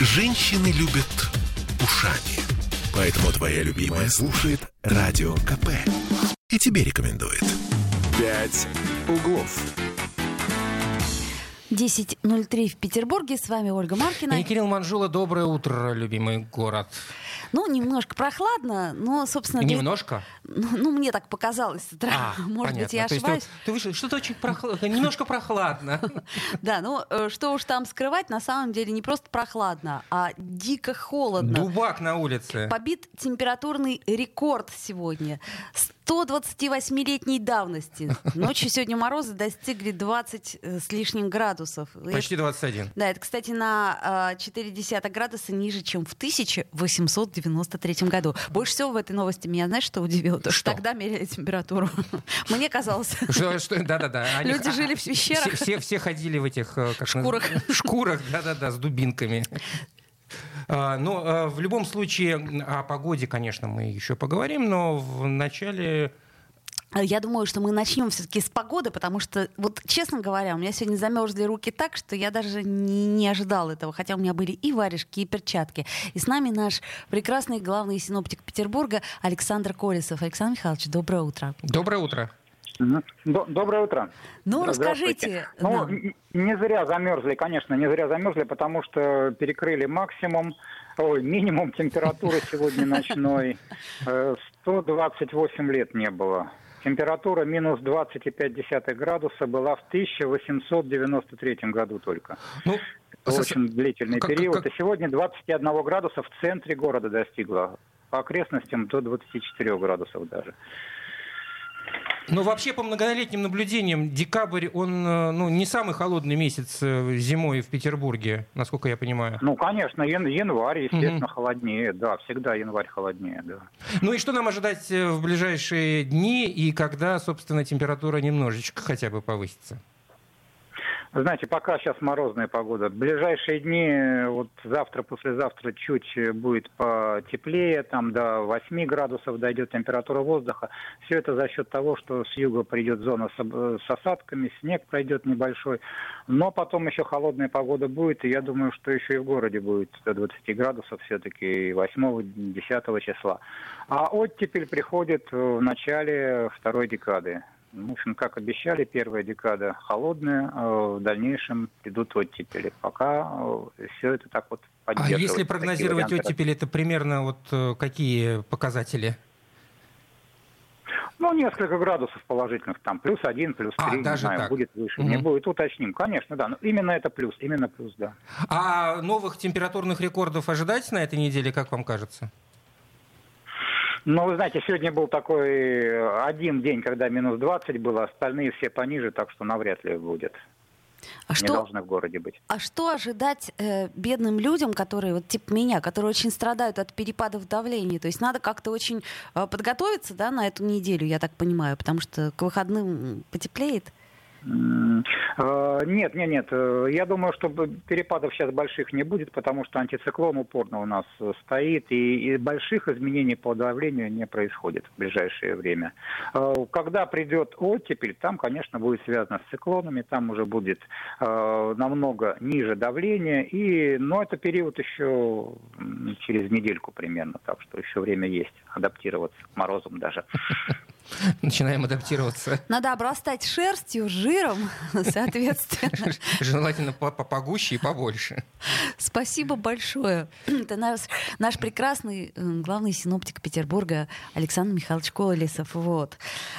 [0.00, 1.28] Женщины любят
[1.82, 2.38] ушами.
[2.94, 5.70] Поэтому твоя любимая слушает Радио КП.
[6.50, 7.42] И тебе рекомендует.
[8.16, 8.68] «Пять
[9.08, 9.60] углов».
[11.70, 13.36] 10.03 в Петербурге.
[13.36, 14.40] С вами Ольга Маркина.
[14.40, 16.88] И Кирилл Манжула, доброе утро, любимый город.
[17.52, 19.60] Ну, немножко прохладно, но, собственно...
[19.62, 20.22] Немножко?
[20.44, 22.10] Ну, ну, мне так показалось утра.
[22.12, 22.96] А, Может быть, понятно.
[22.96, 23.42] я То есть ошибаюсь.
[23.42, 26.00] ты, ты вышел, что-то очень прохладно, немножко прохладно.
[26.62, 30.94] Да, ну, э, что уж там скрывать, на самом деле не просто прохладно, а дико
[30.94, 31.54] холодно.
[31.64, 32.68] Дубак на улице.
[32.68, 35.40] Побит температурный рекорд сегодня.
[36.08, 38.16] 128-летней давности.
[38.34, 41.90] Ночью сегодня морозы достигли 20 с лишним градусов.
[42.12, 42.90] Почти 21.
[42.96, 48.34] Да, это, кстати, на э, 0,4 градуса ниже, чем в 1893 году.
[48.50, 50.38] Больше всего в этой новости меня, знаешь, что удивило?
[50.40, 50.72] То, что Что?
[50.72, 51.90] тогда меряли температуру.
[52.48, 54.42] Мне казалось, да-да-да.
[54.42, 55.52] Люди жили в пещерах.
[55.54, 56.76] Все, все, все ходили в этих...
[56.78, 57.44] э, Как Шкурах.
[57.70, 59.44] Шкурах, да-да-да, с дубинками.
[60.68, 62.36] А, Но э, в любом случае
[62.66, 66.12] о погоде, конечно, мы еще поговорим, но в начале...
[66.94, 70.72] я думаю, что мы начнем все-таки с погоды, потому что, вот честно говоря, у меня
[70.72, 74.52] сегодня замерзли руки так, что я даже не, не ожидала этого, хотя у меня были
[74.52, 75.86] и варежки, и перчатки.
[76.12, 80.20] И с нами наш прекрасный главный синоптик Петербурга Александр Колесов.
[80.20, 81.54] Александр Михайлович, доброе утро.
[81.62, 82.30] Доброе утро.
[83.24, 84.10] Доброе утро.
[84.44, 85.88] Ну, расскажите Ну, нам.
[85.90, 90.54] н- не зря замерзли, конечно, не зря замерзли, потому что перекрыли максимум,
[90.96, 93.56] ой, минимум температуры сегодня ночной.
[94.06, 96.50] Э, 128 лет не было.
[96.84, 102.36] Температура минус 20,5 градуса была в 1893 году только.
[102.64, 102.78] Ну,
[103.26, 104.54] очень длительный как- период.
[104.56, 107.76] как- И сегодня 21 градуса в центре города достигла.
[108.10, 110.54] По окрестностям до 24 градусов даже.
[112.30, 117.60] Ну, вообще, по многолетним наблюдениям, декабрь, он э, ну, не самый холодный месяц э, зимой
[117.60, 119.38] в Петербурге, насколько я понимаю.
[119.40, 123.58] Ну, конечно, ян- январь, естественно, холоднее, да, всегда январь холоднее, да.
[124.02, 129.10] Ну и что нам ожидать э, в ближайшие дни и когда, собственно, температура немножечко хотя
[129.10, 129.80] бы повысится?
[131.14, 132.90] Знаете, пока сейчас морозная погода.
[132.90, 139.38] В ближайшие дни, э, вот завтра, послезавтра чуть э, будет потеплее, там до 8 градусов
[139.38, 140.68] дойдет температура воздуха.
[141.06, 145.24] Все это за счет того, что с юга придет зона э, с осадками, снег пройдет
[145.24, 145.80] небольшой.
[146.26, 149.90] Но потом еще холодная погода будет, и я думаю, что еще и в городе будет
[150.04, 153.40] до 20 градусов все-таки 8-10 числа.
[153.88, 157.42] А оттепель приходит в начале второй декады.
[157.72, 162.72] В общем, как обещали, первая декада холодная, э, в дальнейшем идут оттепели.
[162.80, 163.30] Пока
[163.98, 165.20] все это так вот А поддерживается.
[165.22, 169.16] если такие прогнозировать оттепель, это примерно вот э, какие показатели?
[171.18, 174.50] Ну, несколько градусов положительных, там, плюс один, плюс А, три, не даже знаю, так.
[174.50, 175.00] будет выше.
[175.02, 175.10] Мгм.
[175.10, 175.92] Не будет, уточним.
[175.92, 176.48] Конечно, да.
[176.48, 178.14] Но именно это плюс, именно плюс, да.
[178.48, 182.30] А новых температурных рекордов ожидать на этой неделе, как вам кажется?
[184.04, 188.70] Но вы знаете, сегодня был такой э, один день, когда минус 20 было, остальные все
[188.70, 190.32] пониже, так что навряд ли будет.
[191.26, 192.40] А Не что, должны в городе быть.
[192.48, 197.48] а что ожидать э, бедным людям, которые, вот типа меня, которые очень страдают от перепадов
[197.48, 197.98] давления?
[198.00, 199.02] То есть надо как-то очень
[199.34, 203.84] э, подготовиться да, на эту неделю, я так понимаю, потому что к выходным потеплеет.
[204.44, 206.46] Э, Нет, нет, нет.
[206.50, 207.48] Э, Я думаю, что
[207.88, 212.36] перепадов сейчас больших не будет, потому что антициклон упорно у нас э, стоит, и, и
[212.36, 215.92] больших изменений по давлению не происходит в ближайшее время.
[216.70, 220.80] Когда придет оттепель, там, конечно, будет связано с циклонами, там уже будет
[221.20, 225.52] намного ниже давление, и, но это период еще
[226.20, 230.24] через недельку примерно, так что еще время есть адаптироваться к морозам даже.
[231.42, 232.60] Начинаем адаптироваться.
[232.68, 236.12] Надо обрастать шерстью, жиром, соответственно.
[236.40, 238.44] Желательно по- по- погуще и побольше.
[238.96, 240.28] Спасибо большое.
[240.46, 241.00] Это наш,
[241.38, 245.74] наш прекрасный э, главный синоптик Петербурга Александр Михайлович Колесов.
[245.74, 246.18] Вот.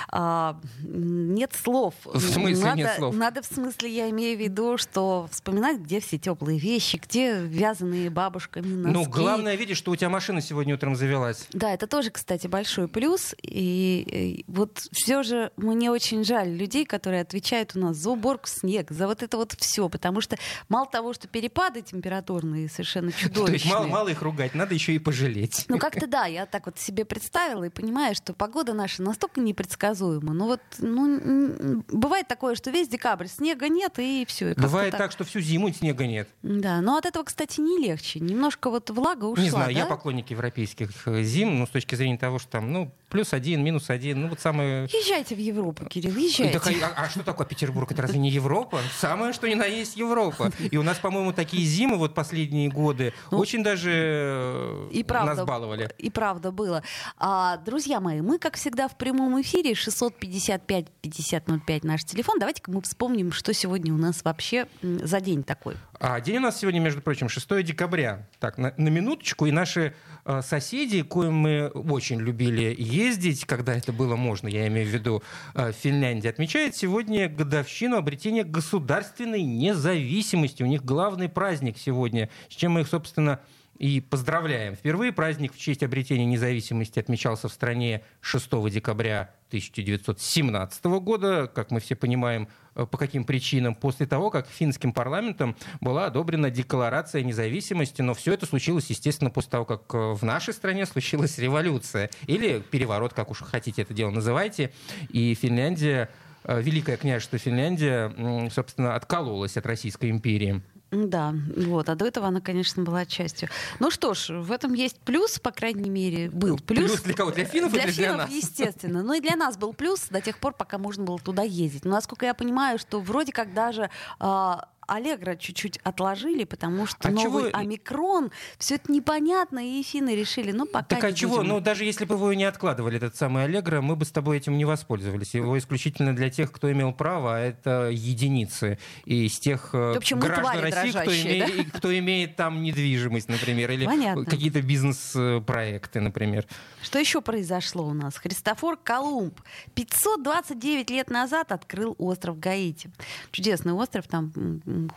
[0.09, 1.93] А, нет слов.
[2.05, 3.15] В смысле надо, нет слов?
[3.15, 8.09] Надо в смысле, я имею в виду, что вспоминать, где все теплые вещи, где вязаные
[8.09, 8.93] бабушками носки.
[8.93, 11.47] Ну, главное, видишь, что у тебя машина сегодня утром завелась.
[11.53, 13.35] Да, это тоже, кстати, большой плюс.
[13.41, 18.91] И вот все же мне очень жаль людей, которые отвечают у нас за уборку снег,
[18.91, 20.37] за вот это вот все, потому что
[20.67, 23.45] мало того, что перепады температурные совершенно чудовищные.
[23.45, 25.65] То есть мало, мало их ругать, надо еще и пожалеть.
[25.67, 30.33] Ну как-то да, я так вот себе представила и понимаю, что погода наша настолько непредсказуема.
[30.33, 34.53] Ну вот, ну бывает такое, что весь декабрь снега нет и все.
[34.55, 36.29] Бывает так, что всю зиму снега нет.
[36.41, 38.19] Да, но от этого, кстати, не легче.
[38.19, 39.43] Немножко вот влага ушла.
[39.43, 39.89] Не знаю, я да?
[39.89, 43.89] поклонник европейских э, зим, ну, с точки зрения того, что там, ну, плюс один, минус
[43.89, 44.21] один.
[44.21, 44.83] Ну, вот самое...
[44.83, 46.59] Езжайте в Европу, Кирилл, езжайте.
[46.59, 47.91] Так, а, а что такое Петербург?
[47.91, 48.79] Это разве не Европа?
[48.97, 50.51] Самое, что ни на есть Европа.
[50.71, 55.35] И у нас, по-моему, такие зимы вот последние годы ну, очень даже э, и правда,
[55.35, 55.89] нас баловали.
[55.97, 56.83] И правда было.
[57.17, 62.39] А, друзья мои, мы, как всегда, в прямом эфире 655-5005 наш телефон.
[62.39, 65.75] Давайте-ка мы вспомним, что сегодня у нас вообще за день такой.
[66.01, 68.25] А день у нас сегодня, между прочим, 6 декабря.
[68.39, 69.47] Так, на, на минуточку.
[69.47, 69.93] И наши
[70.23, 75.21] э, соседи, коим мы очень любили ездить, когда это было можно, я имею в виду
[75.55, 80.63] э, Финляндия, отмечает сегодня годовщину обретения государственной независимости.
[80.63, 83.41] У них главный праздник сегодня, с чем мы их, собственно,
[83.79, 84.75] и поздравляем.
[84.75, 91.79] Впервые праздник в честь обретения независимости отмечался в стране 6 декабря 1917 года, как мы
[91.79, 98.01] все понимаем, э, по каким причинам, после того, как финским парламентом была одобрена декларация независимости,
[98.01, 102.09] но все это случилось, естественно, после того, как э, в нашей стране случилась революция.
[102.27, 104.73] Или переворот, как уж хотите это дело называйте,
[105.09, 106.09] и Финляндия
[106.43, 110.61] э, Великое княжество Финляндия, собственно, откололось от Российской империи.
[110.91, 111.87] Да, вот.
[111.89, 113.49] А до этого она, конечно, была частью.
[113.79, 116.91] Ну что ж, в этом есть плюс, по крайней мере, был плюс.
[116.91, 117.31] Плюс для кого?
[117.31, 118.31] Для финнов для или финнов, для нас?
[118.31, 119.03] естественно.
[119.03, 121.85] Ну и для нас был плюс до тех пор, пока можно было туда ездить.
[121.85, 127.11] Но насколько я понимаю, что вроде как даже а, Аллегро чуть-чуть отложили, потому что а
[127.11, 127.57] новый чего...
[127.57, 131.37] омикрон, все это непонятно, и финны решили, ну пока Так а чего?
[131.37, 131.49] Будем.
[131.49, 134.57] Ну даже если бы его не откладывали, этот самый Аллегро, мы бы с тобой этим
[134.57, 135.35] не воспользовались.
[135.35, 138.79] Его исключительно для тех, кто имел право, а это единицы.
[139.05, 141.77] И из тех э, общем, граждан России, кто, имеет, да?
[141.77, 143.85] кто имеет там недвижимость, например, или
[144.25, 146.45] какие-то бизнес-проекты, например.
[146.81, 148.17] Что еще произошло у нас?
[148.17, 149.39] Христофор Колумб
[149.75, 152.89] 529 лет назад открыл остров Гаити.
[153.31, 154.31] Чудесный остров, там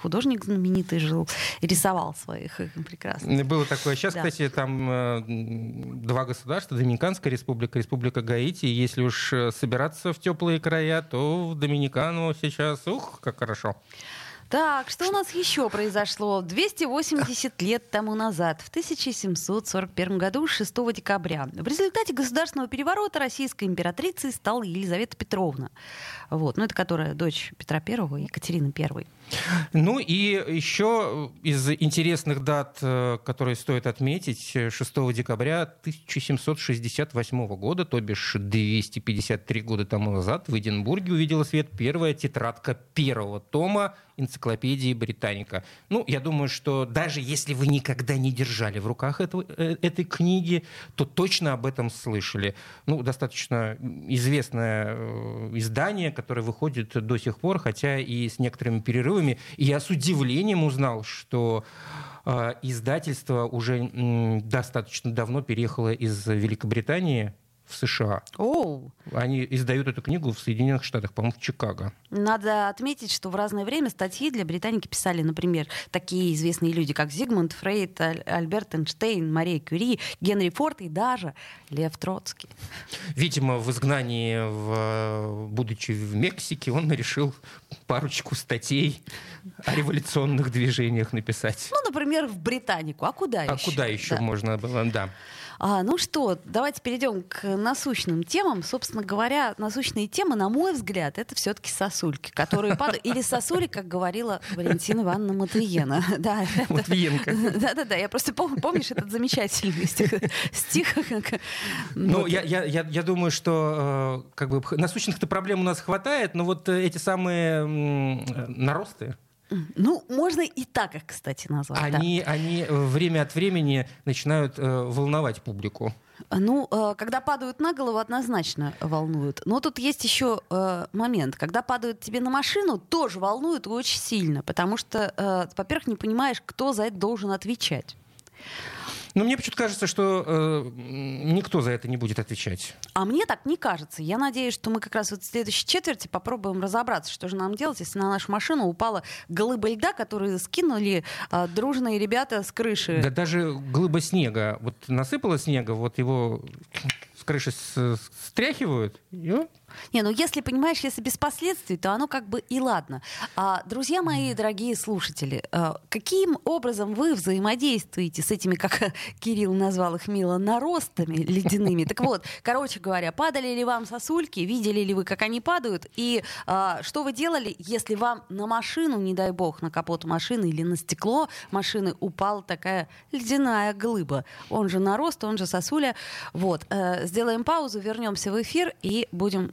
[0.01, 1.29] художник знаменитый жил,
[1.61, 3.45] рисовал своих э, прекрасно.
[3.45, 3.97] Было такое.
[3.97, 4.21] Сейчас, да.
[4.21, 8.67] кстати, там э, два государства, Доминиканская республика, Республика Гаити.
[8.67, 13.77] Если уж э, собираться в теплые края, то в Доминикану сейчас, ух, как хорошо.
[14.53, 16.43] Так, что у нас еще произошло?
[16.43, 24.31] 280 лет тому назад, в 1741 году, 6 декабря, в результате государственного переворота российской императрицей
[24.31, 25.71] стала Елизавета Петровна.
[26.29, 29.07] Вот, ну это которая дочь Петра I, Екатерины I.
[29.73, 37.99] Ну и еще из интересных дат, э, которые стоит отметить, 6 декабря 1768 года, то
[38.01, 45.65] бишь 253 года тому назад, в Эдинбурге увидела свет первая тетрадка первого тома энциклопедии Британика.
[45.89, 50.05] Ну, я думаю, что даже если вы никогда не держали в руках этого, э, этой
[50.05, 50.65] книги,
[50.95, 52.55] то точно об этом слышали.
[52.87, 53.77] Ну, достаточно
[54.09, 59.39] известное э, издание, которое выходит до сих пор, хотя и с некоторыми перерывами.
[59.57, 61.65] И я с удивлением узнал, что
[62.25, 63.91] э, издательство уже
[64.45, 67.33] достаточно давно переехало из Великобритании
[67.73, 68.23] в США.
[68.37, 68.91] Oh.
[69.13, 71.93] Они издают эту книгу в Соединенных Штатах, по-моему, в Чикаго.
[72.11, 77.11] Надо отметить, что в разное время статьи для британики писали, например, такие известные люди, как
[77.11, 81.35] Зигмунд Фрейд, Альберт Эйнштейн, Мария Кюри, Генри Форд и даже
[81.71, 82.49] Лев Троцкий.
[83.17, 87.35] Видимо, в изгнании, в, будучи в Мексике, он решил
[87.87, 89.03] парочку статей
[89.65, 91.69] о революционных движениях написать.
[91.71, 93.07] Ну, например, в Британику.
[93.07, 93.55] А куда а еще?
[93.55, 94.21] А куда еще да.
[94.21, 95.11] можно было, да.
[95.59, 98.63] А, ну что, давайте перейдем к насущным темам.
[98.63, 103.05] Собственно говоря, насущные темы, на мой взгляд, это все-таки сосульки, которые падают.
[103.05, 106.05] Или сосули, как говорила Валентина Ивановна Матвиена.
[106.23, 107.35] Да, Матвиенко.
[107.59, 110.11] Да-да-да, я просто помню, помнишь этот замечательный стих?
[110.53, 110.95] стих
[111.95, 116.35] ну, я, я, я, я думаю, что э, как бы насущных-то проблем у нас хватает,
[116.35, 119.17] но вот эти самые наросты,
[119.77, 121.81] ну, можно и так их, кстати, назвать.
[121.83, 122.33] Они, да.
[122.33, 125.93] они э, время от времени начинают э, волновать публику.
[126.31, 129.43] Ну, э, когда падают на голову, однозначно волнуют.
[129.45, 131.37] Но тут есть еще э, момент.
[131.37, 134.43] Когда падают тебе на машину, тоже волнуют очень сильно.
[134.43, 137.97] Потому что, э, во-первых, не понимаешь, кто за это должен отвечать.
[139.15, 142.75] Но мне почему-то кажется, что э, никто за это не будет отвечать.
[142.95, 144.03] А мне так не кажется.
[144.03, 147.55] Я надеюсь, что мы как раз вот в следующей четверти попробуем разобраться, что же нам
[147.55, 153.01] делать, если на нашу машину упала глыба льда, которую скинули э, дружные ребята с крыши.
[153.03, 154.59] Да даже глыба снега.
[154.61, 156.43] Вот насыпало снега, вот его
[157.19, 157.53] с крыши
[158.27, 159.35] стряхивают, и
[159.93, 163.03] Не, ну если, понимаешь, если без последствий, то оно как бы и ладно.
[163.37, 169.97] А, друзья мои, дорогие слушатели, а, каким образом вы взаимодействуете с этими, как Кирилл назвал
[169.97, 171.85] их мило, наростами ледяными?
[171.85, 176.23] Так вот, короче говоря, падали ли вам сосульки, видели ли вы, как они падают, и
[176.47, 180.63] а, что вы делали, если вам на машину, не дай бог, на капот машины или
[180.63, 184.25] на стекло машины упала такая ледяная глыба?
[184.51, 185.95] Он же нарост, он же сосуля.
[186.33, 189.53] Вот, э, сделаем паузу, вернемся в эфир и будем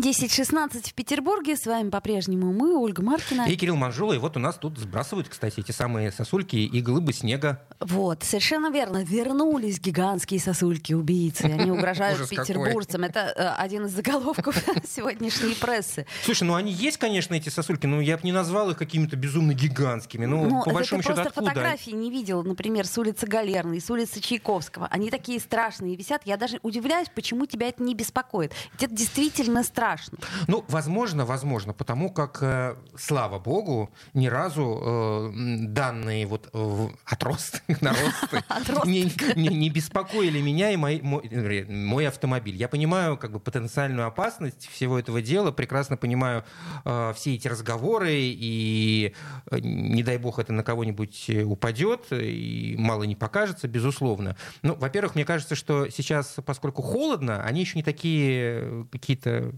[0.00, 1.56] 10.16 в Петербурге.
[1.56, 3.46] С вами по-прежнему мы, Ольга Маркина.
[3.48, 4.12] И Кирилл Манжула.
[4.12, 7.60] И вот у нас тут сбрасывают, кстати, эти самые сосульки и глыбы снега.
[7.80, 9.04] Вот, совершенно верно.
[9.04, 11.42] Вернулись гигантские сосульки-убийцы.
[11.42, 13.04] Они угрожают петербуржцам.
[13.04, 14.56] Это э, один из заголовков
[14.88, 16.06] сегодняшней прессы.
[16.24, 19.52] Слушай, ну они есть, конечно, эти сосульки, но я бы не назвал их какими-то безумно
[19.52, 20.26] гигантскими.
[20.26, 24.20] Ну, Ну, по большому счету, просто фотографии не видел, например, с улицы Галерной, с улицы
[24.20, 24.86] Чайковского.
[24.90, 26.22] Они такие страшные висят.
[26.24, 28.52] Я даже удивляюсь, почему тебя это не беспокоит.
[28.72, 29.87] Ведь это действительно страшно.
[30.46, 35.30] Ну, возможно, возможно, потому как, э, слава богу, ни разу э,
[35.66, 38.42] данные вот э, отросты, наросты
[38.84, 42.56] не, не- не беспокоили меня и мой, мой, мой автомобиль.
[42.56, 46.44] Я понимаю как бы потенциальную опасность всего этого дела, прекрасно понимаю
[47.14, 49.14] все эти разговоры, и
[49.52, 54.36] не дай бог это на кого-нибудь упадет, и мало не покажется, безусловно.
[54.62, 59.52] Ну, во-первых, мне кажется, что сейчас, поскольку холодно, они еще не такие какие-то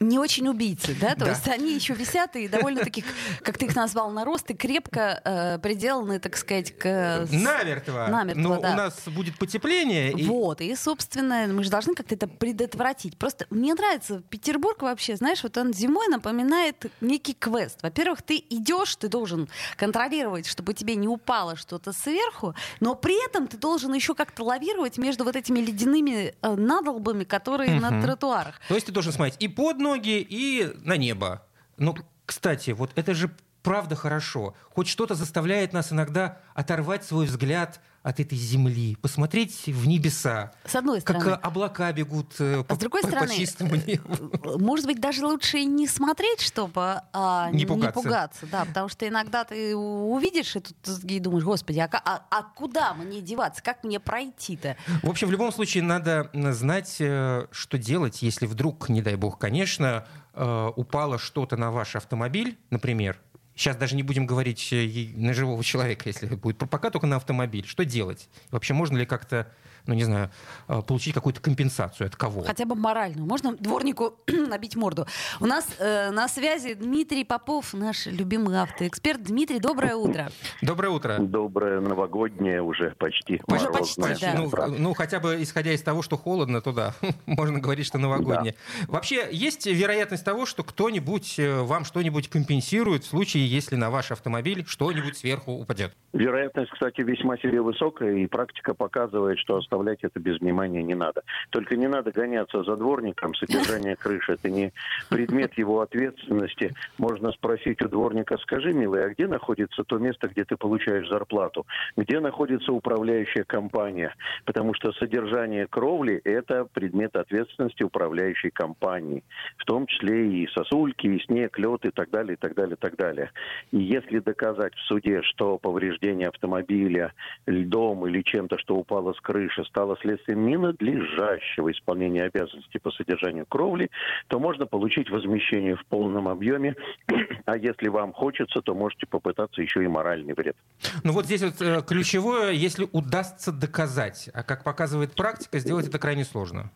[0.00, 1.14] Не очень убийцы, да?
[1.14, 1.30] То Да.
[1.30, 3.04] есть они еще висят и довольно-таки,
[3.42, 7.26] как ты их назвал, наросты, крепко э, приделаны, так сказать, к...
[7.30, 8.06] Намертво.
[8.10, 8.72] Намертво, Но да.
[8.72, 10.12] у нас будет потепление.
[10.12, 13.16] и- Вот, и, собственно, мы же должны как-то это предотвратить.
[13.18, 17.78] Просто мне нравится Петербург вообще, знаешь, вот он зимой напоминает некий квест.
[17.82, 23.46] Во-первых, ты идешь, ты должен контролировать, чтобы тебе не упало что-то сверху, но при этом
[23.46, 28.02] ты должен еще как-то лавировать между вот этими ледяными э, надолбами, которые на Мгм.
[28.02, 28.60] тротуарах.
[28.68, 31.46] То есть ты должен смотреть и под ноги, и на небо.
[31.76, 33.30] Ну, кстати, вот это же
[33.68, 34.54] правда хорошо.
[34.74, 40.74] Хоть что-то заставляет нас иногда оторвать свой взгляд от этой земли, посмотреть в небеса, С
[40.76, 41.36] одной как стороны.
[41.36, 44.30] э, облака бегут э, по, А с другой по- по стороны, чистому небу.
[44.54, 48.46] э, может быть, даже лучше не смотреть, чтобы а, Не пугаться.
[48.50, 52.94] да, потому что иногда ты увидишь и тут и думаешь, господи, а, а- а куда
[52.94, 54.76] мне деваться, как мне пройти-то?
[55.02, 60.06] В общем, в любом случае надо знать, что делать, если вдруг, не дай бог, конечно,
[60.34, 63.20] упало что-то на ваш автомобиль, например.
[63.58, 67.66] Сейчас даже не будем говорить э, на живого человека, если будет, пока только на автомобиль.
[67.66, 68.28] Что делать?
[68.52, 69.52] Вообще можно ли как-то,
[69.88, 70.30] ну не знаю,
[70.68, 72.42] э, получить какую-то компенсацию от кого?
[72.42, 73.26] Хотя бы моральную.
[73.26, 75.06] Можно дворнику набить морду.
[75.40, 79.22] У нас э, на связи Дмитрий Попов, наш любимый автоэксперт.
[79.22, 80.30] Дмитрий, доброе утро.
[80.60, 81.16] Доброе утро.
[81.18, 83.40] Доброе новогоднее уже почти.
[83.46, 84.34] Уже морозное почти, да.
[84.36, 86.94] Ну, ну, хотя бы исходя из того, что холодно, то да,
[87.26, 88.54] можно говорить, что новогоднее.
[88.88, 94.12] Вообще, есть вероятность того, что кто-нибудь э, вам что-нибудь компенсирует в случае, если на ваш
[94.12, 95.96] автомобиль что-нибудь сверху упадет?
[96.12, 101.22] Вероятность, кстати, весьма себе высокая, и практика показывает, что оставлять это без внимания не надо.
[101.50, 103.34] Только не надо гоняться за дворником.
[103.34, 104.72] Содержание крыши– это не
[105.08, 106.74] предмет его ответственности.
[106.98, 111.66] Можно спросить у дворника, скажи, милый, а где находится то место, где ты получаешь зарплату?
[111.96, 114.14] Где находится управляющая компания?
[114.44, 119.22] Потому что содержание кровли– это предмет ответственности управляющей компании.
[119.58, 122.78] В том числе и сосульки, и снег, лед и так далее, и так далее, и
[122.78, 123.30] так далее.
[123.70, 127.12] И если доказать в суде, что повреждение автомобиля
[127.46, 133.90] льдом или чем-то, что упало с крыши, стало следствием ненадлежащего исполнения обязанностей по содержанию кровли,
[134.28, 136.74] то можно получить возмещение в полном объеме.
[137.46, 140.54] А если вам хочется, то можете попытаться еще и моральный вред.
[141.02, 144.28] Ну вот здесь вот э, ключевое, если удастся доказать.
[144.34, 146.70] А как показывает практика, сделать это крайне сложно.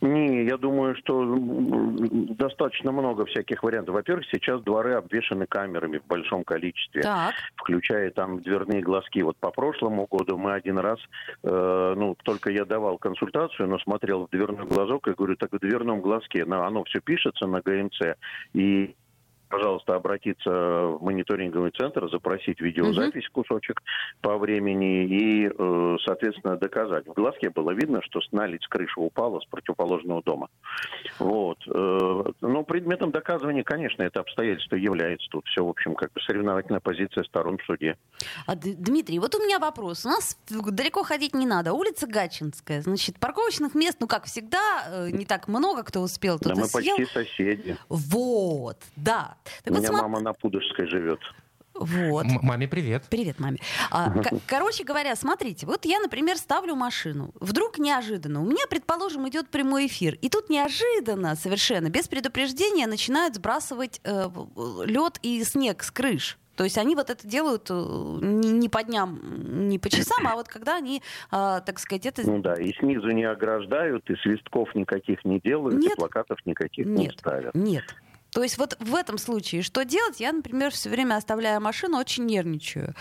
[0.00, 1.24] Не, я думаю, что
[2.38, 3.94] достаточно много всяких вариантов.
[3.94, 7.02] Во-первых, сейчас дворы обвешаны камерами в большом количестве.
[7.02, 7.34] Так.
[7.56, 9.20] включая там дверные глазки.
[9.22, 10.98] Вот по прошлому году мы один раз,
[11.42, 15.58] э, ну, только я давал консультацию, но смотрел в дверной глазок и говорю, так в
[15.58, 18.16] дверном глазке, на, оно все пишется на ГМЦ,
[18.54, 18.94] и
[19.50, 23.82] пожалуйста, обратиться в мониторинговый центр, запросить видеозапись, кусочек
[24.22, 27.06] по времени и, э, соответственно, доказать.
[27.06, 30.48] В глазке было видно, что налить с крыши упала с противоположного дома.
[31.18, 31.58] Вот.
[31.66, 35.26] Э, но предметом доказывания, конечно, это обстоятельство является.
[35.30, 37.96] Тут все, в общем, как бы соревновательная позиция сторон в суде.
[38.46, 40.06] А, Дмитрий, вот у меня вопрос.
[40.06, 41.72] У нас далеко ходить не надо.
[41.72, 42.82] Улица Гатчинская.
[42.82, 46.66] Значит, парковочных мест, ну, как всегда, э, не так много кто успел туда Да мы
[46.68, 46.96] съел.
[46.96, 47.76] почти соседи.
[47.88, 49.36] Вот, да.
[49.64, 51.20] Так У вот меня сма- мама на Пудожской живет.
[51.74, 52.26] Вот.
[52.26, 53.04] М- Маме привет.
[53.08, 53.58] Привет, маме.
[53.90, 57.32] А, ко- короче говоря, смотрите, вот я, например, ставлю машину.
[57.40, 63.36] Вдруг неожиданно, у меня, предположим, идет прямой эфир, и тут неожиданно, совершенно, без предупреждения, начинают
[63.36, 66.38] сбрасывать лед и снег с крыш.
[66.56, 67.74] То есть они вот это делают э,
[68.20, 72.20] не, не по дням, не по часам, а вот когда они, а, так сказать, это...
[72.28, 75.92] Ну да, и снизу не ограждают, и свистков никаких не делают, Нет.
[75.92, 77.54] и плакатов никаких не Нет, ставят.
[77.54, 77.84] нет.
[78.30, 80.20] То есть вот в этом случае что делать?
[80.20, 82.94] Я, например, все время оставляя машину, очень нервничаю.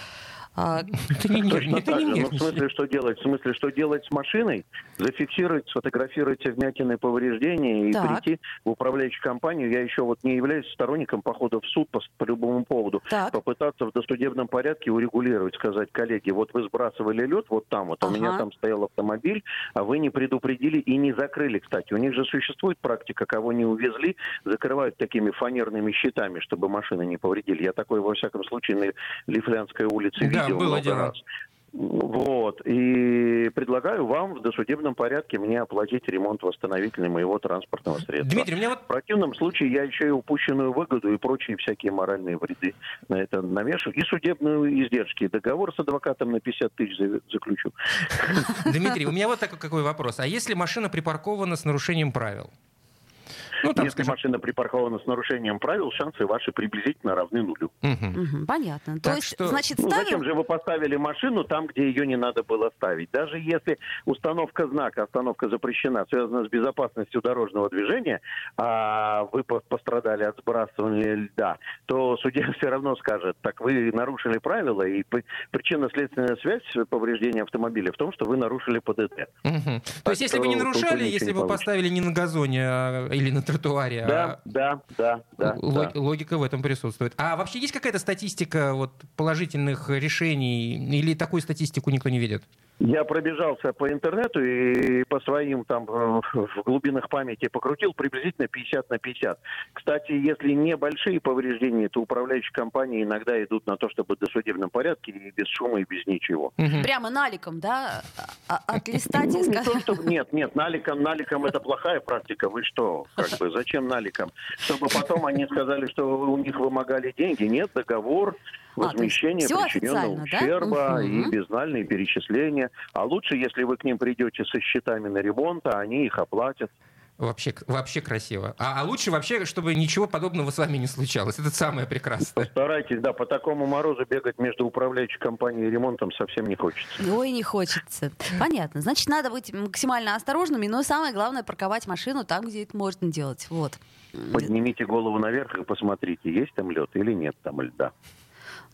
[0.62, 2.22] А, Это не Точно это так не же.
[2.22, 3.18] Ну, в смысле, что делать?
[3.18, 4.66] В смысле, что делать с машиной?
[4.98, 8.24] Зафиксировать, сфотографировать вмятины повреждения и Так.
[8.24, 9.72] прийти в управляющую компанию.
[9.72, 13.02] Я еще вот не являюсь сторонником похода в суд по, по любому поводу.
[13.10, 13.32] Так.
[13.32, 18.08] Попытаться в досудебном порядке урегулировать, сказать, коллеги, вот вы сбрасывали лед вот там вот, а
[18.08, 18.18] у Ага.
[18.18, 21.94] меня там стоял автомобиль, а вы не предупредили и не закрыли, кстати.
[21.94, 27.16] У них же существует практика, кого не увезли, закрывают такими фанерными щитами, чтобы машины не
[27.16, 27.64] повредили.
[27.64, 30.98] Я такой, во всяком случае, на Лифлянской улице Да, видел было много дело.
[31.00, 31.18] раз.
[31.72, 32.62] Вот.
[32.66, 38.28] И предлагаю вам в досудебном порядке мне оплатить ремонт восстановительный моего транспортного средства.
[38.32, 41.92] Дмитрий, у меня вот В противном случае я еще и упущенную выгоду и прочие всякие
[41.92, 42.74] моральные вреды
[43.08, 43.92] на это навешу.
[43.92, 45.28] И судебные издержки.
[45.28, 47.72] Договор с адвокатом на 50 тысяч за- заключу.
[48.66, 50.20] Дмитрий, у меня вот такой какой вопрос.
[50.20, 52.50] А если машина припаркована с нарушением правил?
[53.64, 54.12] Ну, там, Если скажем...
[54.14, 57.72] машина припаркована с нарушением правил, шансы ваши приблизительно равны нулю.
[57.82, 58.22] Мгм.
[58.22, 58.96] мгм, понятно.
[58.96, 60.06] То Так есть, что- значит, Ну, ставим...
[60.06, 63.10] зачем же вы поставили машину там, где ее не надо было ставить?
[63.12, 68.22] Даже если установка знака, остановка запрещена, связана с безопасностью дорожного движения,
[68.58, 74.38] а вы по- пострадали от сбрасывания льда, то судья все равно скажет, так вы нарушили
[74.40, 75.04] правила, и
[75.52, 79.28] причинно-следственная связь повреждения автомобиля в том, что вы нарушили ПДД.
[79.44, 79.82] Мгм.
[80.04, 81.48] То есть, если бы не нарушали, если получится.
[81.58, 85.52] поставили не на газоне а, или на тротуаре, Да, да, да, да.
[85.52, 86.00] а ло- да.
[86.00, 87.14] логика в этом присутствует.
[87.18, 92.44] А вообще есть какая-то статистика вот, положительных решений или такую статистику никто не видит?
[92.80, 98.90] Я пробежался по интернету и по своим там э, в глубинах памяти покрутил приблизительно 50
[98.90, 99.40] на 50.
[99.74, 105.12] Кстати, если небольшие повреждения, то управляющие компании иногда идут на то, чтобы в досудебном порядке
[105.12, 106.54] и без шума и без ничего.
[106.56, 106.82] Мгм.
[106.82, 108.02] Прямо наликом, да,
[108.48, 110.06] а- а- отлистать Ну, и не сказать...
[110.06, 112.50] нет, нет, наликом, наликом это плохая практика.
[112.50, 113.08] Вы что?
[113.16, 114.32] Как бы, зачем наликом?
[114.58, 117.44] Чтобы потом они сказали, что вы у них вымогали деньги.
[117.44, 118.38] Нет, договор,
[118.88, 120.24] возмещение всё причиненного да?
[120.24, 121.22] ущерба Мгм.
[121.22, 122.70] и безнальные перечисления.
[122.94, 126.72] А лучше, если вы к ним придете со счетами на ремонт, а они их оплатят.
[127.20, 128.56] Вообще, вообще красиво.
[128.58, 131.38] А, а лучше вообще, чтобы ничего подобного с вами не случалось.
[131.38, 132.46] Это самое прекрасное.
[132.46, 136.88] Старайтесь, да, по такому морозу бегать между управляющей компанией и ремонтом совсем не хочется.
[137.14, 138.14] Ой, не хочется.
[138.40, 138.80] Понятно.
[138.80, 143.48] Значит, надо быть максимально осторожными, но самое главное парковать машину там, где это можно делать.
[143.50, 143.78] Вот.
[144.34, 147.92] Поднимите голову наверх и посмотрите, есть там лед или нет там льда.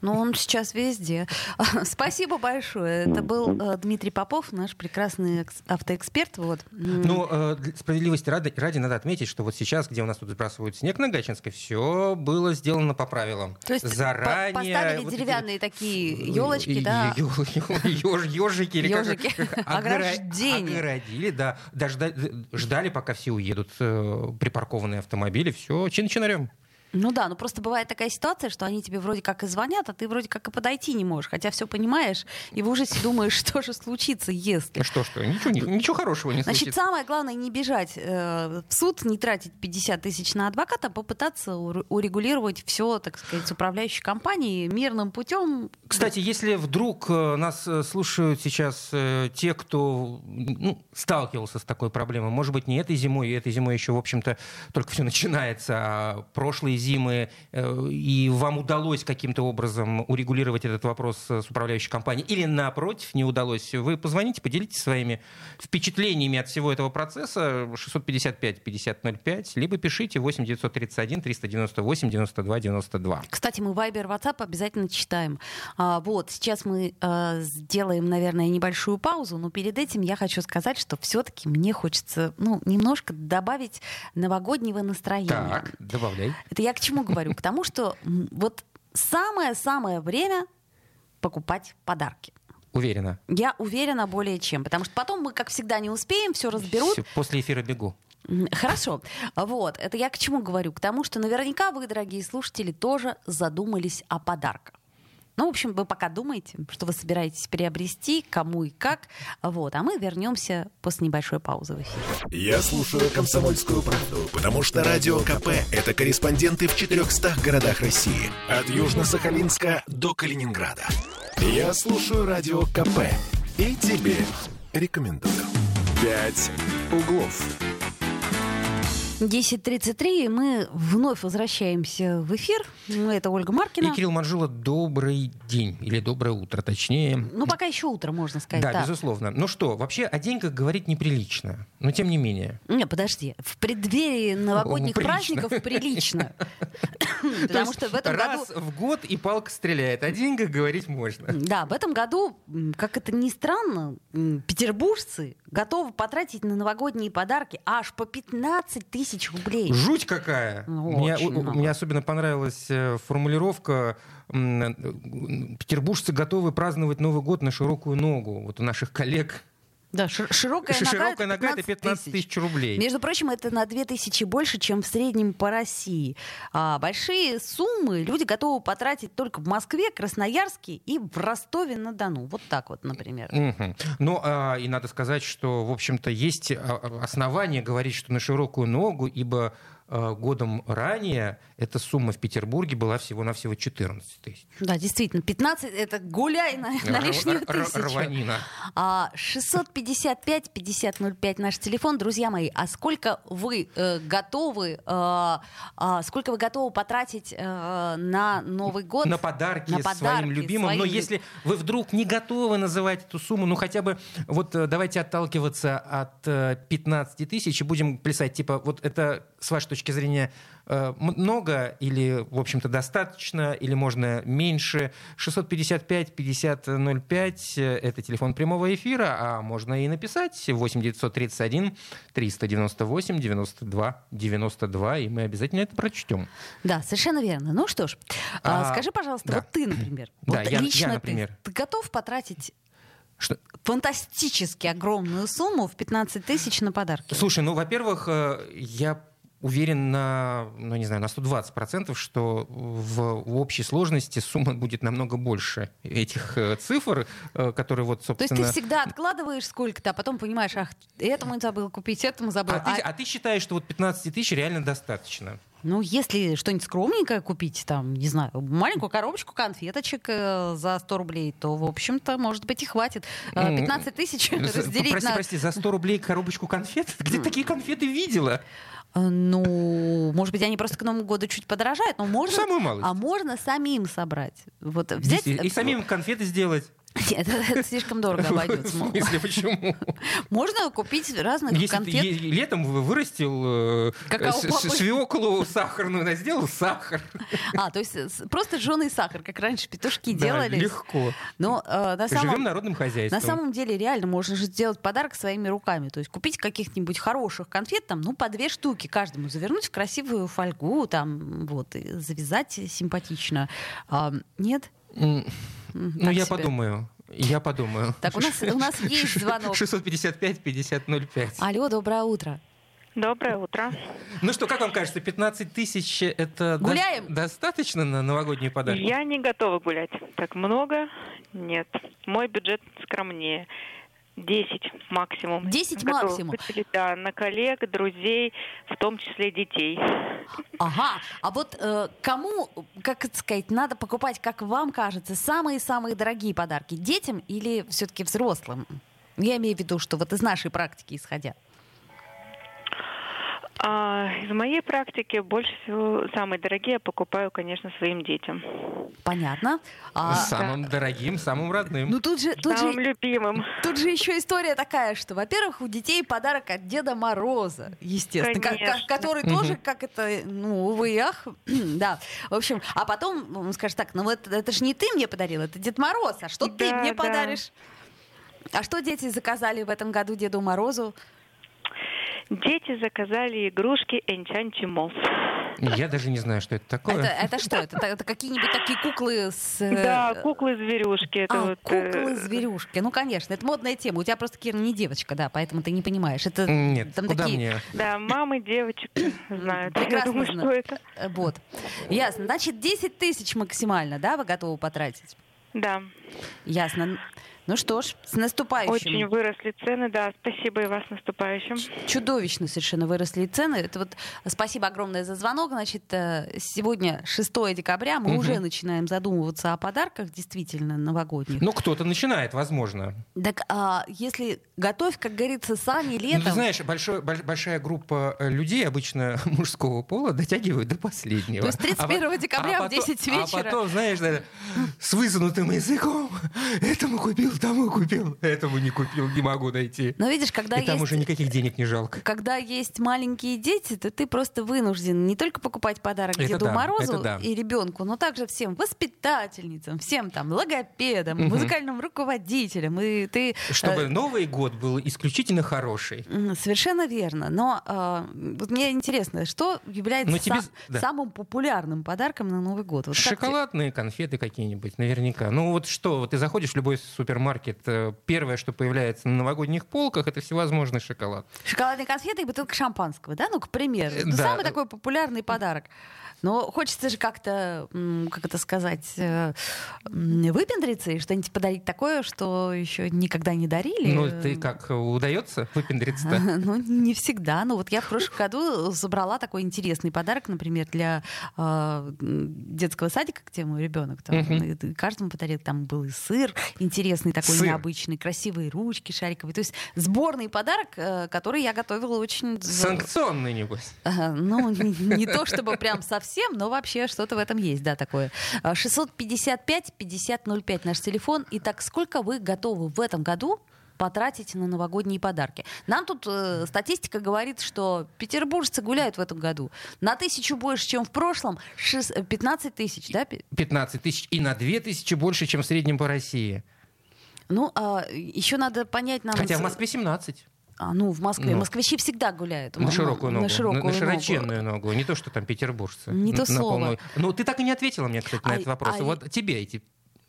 [0.02, 1.28] Но он сейчас везде.
[1.84, 3.06] Спасибо большое.
[3.10, 6.38] Это был э, Дмитрий Попов, наш прекрасный экс- автоэксперт.
[6.38, 6.60] Вот.
[6.72, 10.30] Ну, э, для справедливости ради, ради надо отметить, что вот сейчас, где у нас тут
[10.30, 13.58] сбрасывают снег на Гачинской, все было сделано по правилам.
[13.66, 14.54] То есть по- Заранее.
[14.54, 17.14] поставили вот эти- деревянные такие елочки, да?
[17.18, 18.78] ё- ё- ё- Ежики.
[18.78, 19.30] или как- Ёжики.
[19.36, 20.78] как- огра- Ограждение.
[20.80, 21.58] Огородили, да.
[22.54, 25.52] Ждали, пока все уедут э, припаркованные автомобили.
[25.52, 26.50] Все, чин-чинарем.
[26.96, 29.94] Ну да, но просто бывает такая ситуация, что они тебе вроде как и звонят, а
[29.94, 33.62] ты вроде как и подойти не можешь, хотя все понимаешь, и в ужасе думаешь, что
[33.62, 34.82] же случится, если.
[34.84, 35.26] Что, что?
[35.26, 36.82] Ничего, ничего хорошего не Значит, случится.
[36.82, 41.56] самое главное не бежать э, в суд, не тратить 50 тысяч на адвоката, а попытаться
[41.56, 45.70] ур- урегулировать все, так сказать, с управляющей компанией мирным путем.
[45.88, 51.90] Кстати, если вдруг э, нас э, слушают сейчас э, те, кто ну, сталкивался с такой
[51.90, 54.38] проблемой, может быть, не этой зимой, и этой зимой еще, в общем-то,
[54.72, 61.26] только все начинается, а прошлые зимы, э, и вам удалось каким-то образом урегулировать этот вопрос
[61.30, 65.22] э, с управляющей компанией, или напротив, не удалось, вы позвоните, поделитесь своими
[65.60, 73.24] впечатлениями от всего этого процесса 655-5005, либо пишите 8 931 398 92 92.
[73.30, 75.40] Кстати, мы Viber, WhatsApp обязательно читаем.
[75.78, 80.78] А, вот, сейчас мы а, сделаем, наверное, небольшую паузу, но перед этим я хочу сказать,
[80.78, 83.82] что все-таки мне хочется, ну, немножко добавить
[84.14, 85.30] новогоднего настроения.
[85.30, 86.34] Так, добавляй.
[86.50, 87.34] Это я к чему говорю?
[87.34, 90.46] К тому, что вот самое-самое время
[91.22, 92.34] покупать подарки.
[92.72, 93.20] Уверена.
[93.28, 96.92] Я уверена более чем, потому что потом мы, как всегда, не успеем, все разберут.
[96.94, 97.96] Всё, После эфира бегу.
[98.52, 99.02] Хорошо.
[99.36, 99.78] Вот.
[99.78, 100.74] Это я к чему говорю?
[100.74, 104.76] К тому, что наверняка вы, дорогие слушатели, тоже задумались о подарках.
[105.38, 109.08] Ну, в общем, вы пока думаете, что вы собираетесь приобрести, кому и как.
[109.42, 109.76] Вот.
[109.76, 112.28] А мы вернемся после небольшой паузы в эфир.
[112.32, 118.32] Я слушаю «Комсомольскую правду», потому что «Радио КП»— это корреспонденты в 400 городах России.
[118.50, 120.86] От Южно-Сахалинска до Калининграда.
[121.40, 123.00] Я слушаю «Радио КП»
[123.58, 124.18] и тебе
[124.74, 125.34] рекомендую.
[126.02, 126.52] «Пять
[126.92, 127.75] углов».
[129.20, 132.66] 10.33, и мы вновь возвращаемся в эфир.
[132.90, 133.96] Ну, Это Ольга И Маркина.
[133.96, 135.78] Кирилл Манжула, добрый день.
[135.82, 137.16] Или доброе утро, точнее.
[137.16, 138.62] Ну, пока еще утро, можно сказать.
[138.62, 138.82] Да, да.
[138.82, 139.32] безусловно.
[139.32, 141.66] Ну что, вообще о деньгах говорить неприлично.
[141.80, 142.60] Но тем не менее.
[142.68, 143.36] Не, подожди.
[143.40, 145.14] В преддверии новогодних прилично.
[145.14, 146.34] праздников прилично.
[147.22, 148.26] То Потому что в этом году...
[148.26, 150.04] раз в год и палка стреляет.
[150.04, 151.32] О деньгах говорить можно.
[151.32, 152.38] Да, в этом году,
[152.76, 159.72] как это ни странно, петербуржцы готовы потратить на новогодние подарки аж по 15 тысяч рублей.
[159.74, 160.64] Жуть какая!
[160.68, 161.58] Ну, мне, очень у- много.
[161.58, 163.98] мне особенно понравилась э, формулировка
[164.30, 164.36] э,
[165.60, 168.42] «Петербуржцы готовы праздновать Новый год на широкую ногу».
[168.42, 169.44] Вот у наших коллег
[169.96, 172.78] Да, шир- широкая нога, широкая нога— это 15 тысяч рублей.
[172.78, 176.16] Между прочим, это на 2 тысячи больше, чем в среднем по России.
[176.52, 182.26] А большие суммы люди готовы потратить только в Москве, Красноярске и в Ростове-на-Дону.
[182.26, 183.30] Вот так вот, например.
[183.32, 183.76] Мгм.
[184.00, 188.20] Ну, а, и надо сказать, что, в общем-то, есть а, а, основания говорить, что на
[188.20, 189.54] широкую ногу, ибо
[189.88, 194.46] годом ранее эта сумма в Петербурге была всего-навсего 14 тысяч.
[194.60, 197.80] Да, действительно, 15 это гуляй на, на лишнюю р- тысячу.
[197.80, 198.38] Рванина.
[198.74, 201.98] А, 655-5005 наш телефон.
[201.98, 205.42] Друзья мои, а сколько вы э, готовы, э, а,
[206.04, 209.06] сколько вы готовы потратить э, на Новый год?
[209.06, 210.72] на подарки, на своим подарки любимым.
[210.72, 214.56] Но своим лю- если вы вдруг не готовы называть эту сумму, ну хотя бы вот
[214.56, 218.34] э, давайте отталкиваться от э, 15 тысяч и будем плясать.
[218.34, 220.32] Типа вот это с вашей точки зрения
[220.68, 224.92] э, много или, в общем-то, достаточно, или можно меньше.
[225.18, 231.76] 655-5005— это телефон прямого эфира, а можно и написать 8 931
[232.14, 236.28] 398 92 92, и мы обязательно это прочтем.
[236.64, 237.54] Да, совершенно верно.
[237.54, 237.98] Ну что ж,
[238.44, 239.36] а, А, скажи, пожалуйста, да.
[239.36, 241.38] вот ты, например, Да, вот я- я, лично ты- например.
[241.44, 242.52] ты, готов потратить
[243.18, 247.14] Что- фантастически огромную сумму в 15 тысяч на подарки?
[247.14, 249.02] Слушай, ну, во-первых, э, я
[249.46, 255.18] уверен на, ну, не знаю, на 120%, что в, в общей сложности сумма будет намного
[255.18, 257.06] больше этих э, цифр,
[257.36, 258.40] э, которые вот, То собственно...
[258.40, 262.56] есть ты всегда откладываешь сколько-то, а потом понимаешь, ах, этому забыл купить, этому забыл.
[262.56, 265.38] А ты, а ты считаешь, что вот 15 тысяч реально достаточно?
[265.62, 271.36] Ну, если что-нибудь скромненькое купить, там, не знаю, маленькую коробочку конфеточек э, за 100 рублей,
[271.40, 273.04] то, в общем-то, может быть, и хватит.
[273.34, 275.16] Э, М, 15 тысяч разделить прости, на...
[275.16, 276.96] прости, за 100 рублей коробочку конфет?
[277.00, 278.42] Где такие конфеты видела?
[278.96, 282.36] Э, Ну, может быть, они просто к Новому году чуть подорожают, но можно...
[282.36, 282.88] Самую малость.
[282.88, 284.46] А можно самим собрать.
[284.62, 285.28] Вот взять...
[285.28, 286.66] И, и самим конфеты сделать.
[286.96, 288.78] Нет, это, слишком дорого В обойдется.
[288.78, 289.76] Мо- смысле, почему?
[290.30, 292.04] Можно купить разных Если ты конфет.
[292.04, 293.92] е- летом вы- вырастил э,
[294.70, 297.02] свеклу сахарную, сделал сахар.
[297.58, 297.96] А, то есть
[298.30, 300.56] просто жженый сахар, как раньше петушки делали.
[300.58, 301.12] легко.
[301.38, 302.30] Но э, на самом...
[302.30, 303.20] Живем народным хозяйством.
[303.20, 305.90] На самом деле, реально можно же сделать подарок своими руками.
[305.90, 310.28] То есть купить каких-нибудь хороших конфет, там, ну, по две штуки каждому, завернуть в красивую
[310.28, 313.50] фольгу, там, вот, завязать симпатично.
[314.38, 314.72] Нет?
[314.96, 315.24] Ну,
[316.12, 316.38] я себе.
[316.38, 316.90] подумаю.
[317.10, 317.94] Я подумаю.
[318.02, 319.56] Так, у нас, у нас есть звонок.
[319.56, 321.36] 655-5005.
[321.40, 322.40] Алло, доброе утро.
[322.96, 323.72] Доброе утро.
[324.22, 327.14] Ну что, как вам кажется, 15 тысяч это до- Гуляем?
[327.14, 328.82] достаточно на новогодние подарки?
[328.82, 329.90] Я не готова гулять.
[330.16, 330.88] Так много?
[331.34, 331.68] Нет.
[332.06, 333.48] Мой бюджет скромнее.
[334.18, 335.50] 10 максимум.
[335.50, 336.36] 10 Готова максимум.
[336.38, 338.34] выделить, Да, на коллег, друзей,
[338.70, 339.78] в том числе детей.
[340.58, 342.50] Ага, а вот э, кому,
[342.82, 346.76] как это сказать, надо покупать, как вам кажется, самые-самые дорогие подарки?
[346.76, 348.66] Детям или все-таки взрослым?
[349.18, 351.36] Я имею в виду, что вот из нашей практики исходя.
[353.68, 358.44] А, из моей практики больше всего самые дорогие я покупаю, конечно, своим детям.
[359.04, 359.60] Понятно.
[359.96, 361.90] А, Самым дорогим, самым родным.
[361.90, 363.44] ну тут же, тут Самым же, любимым.
[363.64, 368.86] тут же еще история такая, что, во-первых, у детей подарок от Деда Мороза, естественно, Конечно.
[368.88, 371.98] который тоже, как это, ну, увы и ах, да.
[372.30, 375.42] В общем, а потом он скажет так, ну вот это же не ты мне подарил,
[375.42, 377.04] это Дед Мороз, а что ты Да, мне да.
[377.04, 377.52] подаришь?
[378.54, 380.94] А что дети заказали в этом году Деду Морозу?
[382.30, 384.94] Дети заказали игрушки Энчанчи Молс.
[385.60, 386.96] Я даже не знаю, что это такое.
[386.98, 387.56] Это, это что?
[387.58, 389.62] Это, это какие-нибудь такие куклы с...
[389.62, 391.20] э, Да, куклы-зверюшки.
[391.20, 392.80] Это а, вот, э, куклы-зверюшки.
[392.80, 394.00] Ну, конечно, это модная тема.
[394.00, 396.26] У тебя просто, Кира, не девочка, да, поэтому ты не понимаешь.
[396.26, 397.38] Это Нет, там куда такие...
[397.38, 397.62] мне?
[397.74, 398.92] Да, мамы девочек
[399.30, 399.76] знают.
[399.78, 400.40] Я Прекрасно думаю, знаю.
[400.50, 400.80] что это.
[400.98, 401.36] Э, Вот.
[401.90, 402.26] Ясно.
[402.26, 405.16] Значит, 10 тысяч максимально, да, вы готовы потратить?
[405.54, 405.82] Да,
[406.46, 406.98] Ясно.
[407.48, 408.74] Ну что ж, с наступающим.
[408.74, 410.12] очень выросли цены, да.
[410.22, 411.58] Спасибо и вас с наступающим.
[411.88, 413.58] Чудовищно совершенно выросли цены.
[413.58, 413.90] Это вот
[414.28, 415.52] спасибо огромное за звонок.
[415.52, 418.00] Значит, э, сегодня 6 декабря.
[418.00, 418.18] Мы Мгм.
[418.18, 421.40] уже начинаем задумываться о подарках, действительно, новогодних.
[421.42, 422.96] Ну, кто-то начинает, возможно.
[423.22, 426.24] Так а, если готовь, как говорится, сами Ну, летом.
[426.24, 431.42] ты знаешь, большой- больш- большая группа э, людей, обычно мужского пола, дотягивают до последнего.
[431.42, 433.40] То есть 31 А декабря а в 10 потом- вечера.
[433.40, 434.00] А потом, знаешь,
[434.80, 436.10] с высунутым языком.
[436.62, 439.96] Этому купил, тому купил, этому не купил, не могу найти.
[439.98, 440.84] Но видишь, когда И там есть...
[440.84, 442.00] уже никаких денег не жалко.
[442.02, 446.54] Когда есть маленькие дети, то ты просто вынужден не только покупать подарок Это Деду да,
[446.54, 447.18] Морозу да.
[447.22, 451.30] и ребенку, но также всем воспитательницам, всем там логопедам, Мгм.
[451.30, 452.80] музыкальным руководителям.
[452.80, 456.06] И ты Чтобы э, Новый год был исключительно хороший.
[456.40, 457.30] Совершенно верно.
[457.30, 458.06] Но э,
[458.40, 460.80] вот мне интересно, что является Ну, тебе са- с- да.
[460.80, 462.88] самым популярным подарком на Новый год?
[462.88, 465.32] Вот как Шоколадные конфеты какие-нибудь, наверняка.
[465.32, 467.25] Ну вот что, вот ты заходишь в любой супермаркет,
[467.66, 471.26] э, первое, что появляется на новогодних полках, это всевозможный шоколад.
[471.46, 473.28] Шоколадные конфеты и бутылка шампанского, да?
[473.32, 473.96] Ну, к примеру.
[473.96, 474.24] Э, Это да.
[474.24, 475.66] самый такой популярный подарок.
[476.22, 477.68] Но хочется же как-то,
[478.10, 479.34] как это сказать, э,
[479.84, 483.92] выпендриться и что-нибудь подарить такое, что еще никогда не дарили.
[483.92, 486.20] Ну, ты как, удается выпендриться-то?
[486.46, 487.44] Ну, не всегда.
[487.46, 491.04] Ну, вот я в прошлом году собрала такой интересный подарок, например, для
[491.38, 494.00] детского садика, где мой ребенок.
[494.78, 495.40] Каждому подарил.
[495.40, 497.48] Там был и сыр интересный, такой Сыр.
[497.48, 499.34] необычный, красивые ручки шариковые.
[499.34, 502.40] То есть сборный подарок, э, который я готовила очень...
[502.42, 503.72] Санкционный, небось.
[504.16, 508.12] Ну, не, то чтобы прям совсем, но вообще что-то в этом есть, да, такое.
[508.44, 511.26] А, 655-5005 наш телефон.
[511.32, 513.40] Итак, сколько вы готовы в этом году
[513.78, 515.44] потратить на новогодние подарки.
[515.68, 519.52] Нам тут э, статистика говорит, что петербуржцы гуляют в этом году
[519.82, 523.04] на тысячу больше, чем в прошлом, шест- э, 15 тысяч, да?
[523.04, 526.42] Пе- 15 тысяч и на 2 тысячи больше, чем в среднем по России.
[527.30, 529.16] Ну, а еще надо понять нам...
[529.16, 530.26] Хотя в Москве 17.
[530.58, 531.32] А, ну, в Москве.
[531.32, 531.40] Ну.
[531.40, 532.56] Москвичи всегда гуляют.
[532.56, 533.24] На широкую ногу.
[533.24, 533.78] На широкую на ногу.
[533.78, 534.72] широченную ногу.
[534.72, 535.92] Не то, что там петербуржцы.
[535.92, 536.50] Не то на слово.
[536.52, 538.76] полную- Ну, ты так и не ответила мне, кстати, на А- этот вопрос.
[538.80, 539.62] а- Вот тебе эти,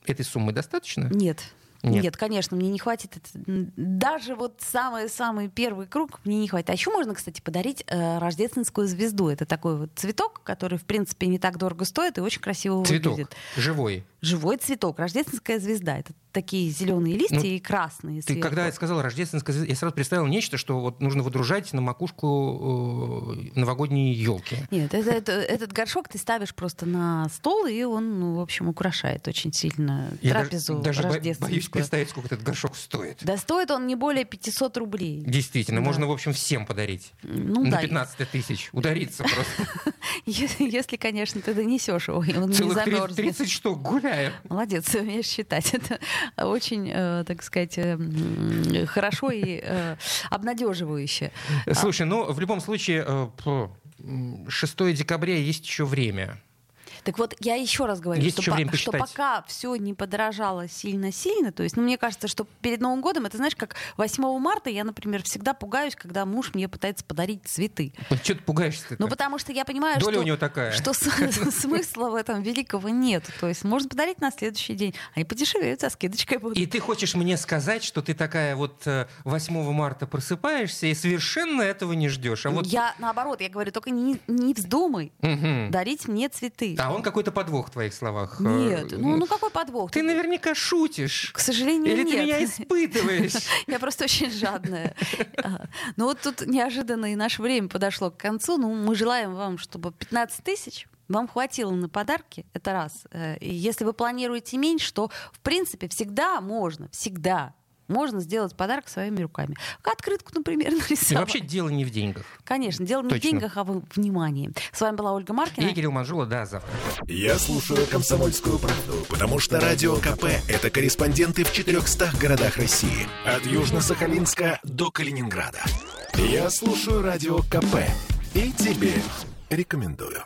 [0.05, 1.09] этой суммы достаточно?
[1.11, 1.41] Нет.
[1.83, 2.03] Нет.
[2.05, 2.17] Нет.
[2.17, 3.13] конечно, мне не хватит.
[3.35, 6.71] Даже вот самый-самый первый круг мне не хватит.
[6.71, 9.29] А еще можно, кстати, подарить э, рождественскую звезду.
[9.29, 13.13] Это такой вот цветок, который, в принципе, не так дорого стоит и очень красиво Цветок
[13.13, 13.37] выглядит.
[13.57, 14.05] живой.
[14.27, 15.99] Живой цветок, рождественская звезда.
[15.99, 18.21] Это такие зеленые листья Ну, и красные.
[18.21, 18.43] Ты сверху.
[18.43, 23.59] когда сказал рождественская звезда, я сразу представил нечто, что вот нужно выдружать на макушку э,
[23.59, 24.57] новогодние елки.
[24.71, 28.69] Нет, это- это- этот горшок ты ставишь просто на стол, и он, ну, в общем,
[28.69, 33.19] украшает очень сильно Я трапезу даже, даже боюсь представить, сколько этот горшок стоит.
[33.23, 35.23] Да стоит он не более 500 рублей.
[35.27, 35.87] Действительно, Да.
[35.87, 37.13] можно, в общем, всем подарить.
[37.23, 38.69] Ну на да, 15 тысяч.
[38.73, 39.95] Удариться просто.
[40.27, 43.17] если, конечно, ты донесешь его, и он не замерзнет.
[43.17, 43.83] 30 штук
[44.17, 44.33] гуляем.
[44.49, 45.75] Молодец, умеешь считать.
[45.75, 45.99] Это
[46.37, 49.97] очень, э, так сказать, э, м, хорошо и э,
[50.31, 51.31] обнадеживающе.
[51.73, 53.69] Слушай, ну, в любом случае, э, п-
[54.01, 56.41] м, 6 декабря есть еще время.
[57.07, 59.95] Так вот, я еще раз говорю, Есть что, еще по- время что пока все не
[59.95, 64.39] подорожало сильно-сильно, то есть, ну, мне кажется, что перед Новым годом, это знаешь, как 8
[64.41, 67.93] марта я, например, всегда пугаюсь, когда муж мне пытается подарить цветы.
[68.25, 70.73] Что ты пугаешься Ну, потому что я понимаю, Доля что, у него такая.
[70.73, 70.93] что
[71.51, 73.25] смысла в этом великого нет.
[73.41, 74.95] То есть можно подарить на следующий день.
[75.15, 76.59] Они подешевеют, со скидочкой будут.
[76.59, 81.63] И ты хочешь мне сказать, что ты такая вот э, 8 марта просыпаешься и совершенно
[81.63, 82.47] этого не ждешь.
[82.47, 82.67] А вот...
[82.67, 85.71] Я, наоборот, я говорю, только не, не вздумай Мгм.
[85.71, 86.75] дарить мне цветы.
[86.79, 88.41] А он какой-то подвох в твоих словах.
[88.41, 89.91] э, Нет, ну, ну какой подвох?
[89.91, 91.31] Ты наверняка шутишь.
[91.33, 92.11] К сожалению, Или нет.
[92.17, 93.35] ты меня испытываешь?
[93.67, 94.95] Я просто очень жадная.
[95.43, 98.57] А, Ну вот тут неожиданно и наше время подошло к концу.
[98.59, 103.05] Ну, мы желаем вам, чтобы 15 тысяч вам хватило на подарки, это раз.
[103.13, 107.55] Э, И если вы планируете меньше, то, в принципе, всегда можно, всегда
[107.89, 109.57] можно сделать подарок своими руками.
[109.83, 111.21] Открытку, например, И нарисовать.
[111.21, 112.25] вообще дело не в деньгах.
[112.45, 113.31] Конечно, дело не в Точно.
[113.31, 114.51] деньгах, а в внимании.
[114.73, 115.67] С вами была Ольга Маркина.
[115.67, 116.71] И Кирилл Манжула, да, завтра.
[117.07, 123.07] Я слушаю «Комсомольскую правду», потому что «Радио КП»— это корреспонденты в 400 городах России.
[123.25, 125.63] От Южно-Сахалинска до Калининграда.
[126.15, 127.77] Я слушаю «Радио КП»
[128.35, 128.93] и тебе
[129.51, 130.23] рекомендую.